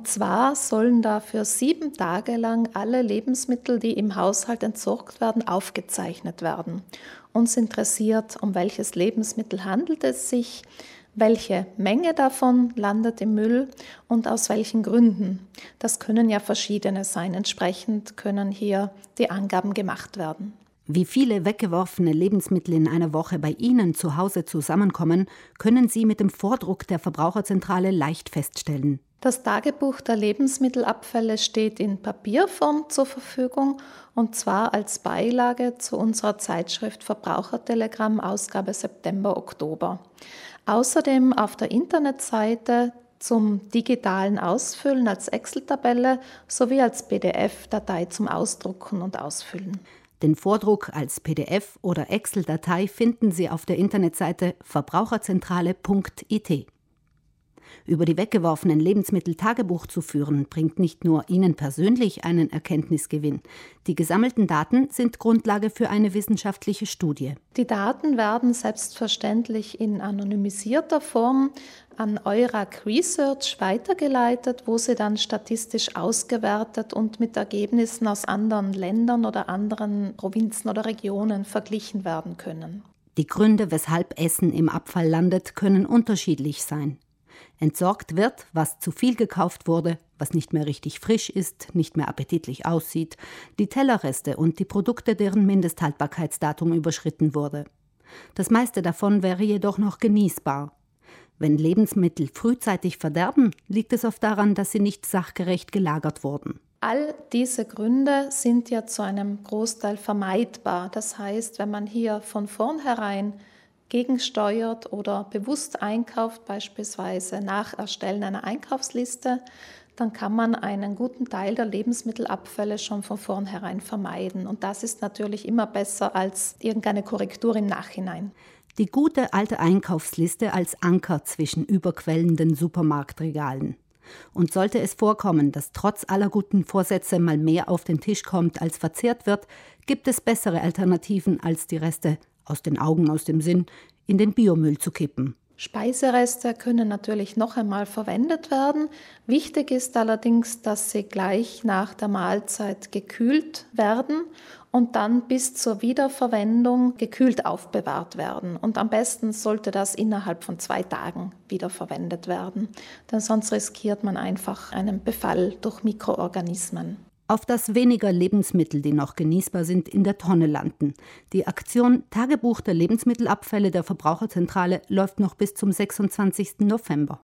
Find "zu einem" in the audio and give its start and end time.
108.86-109.42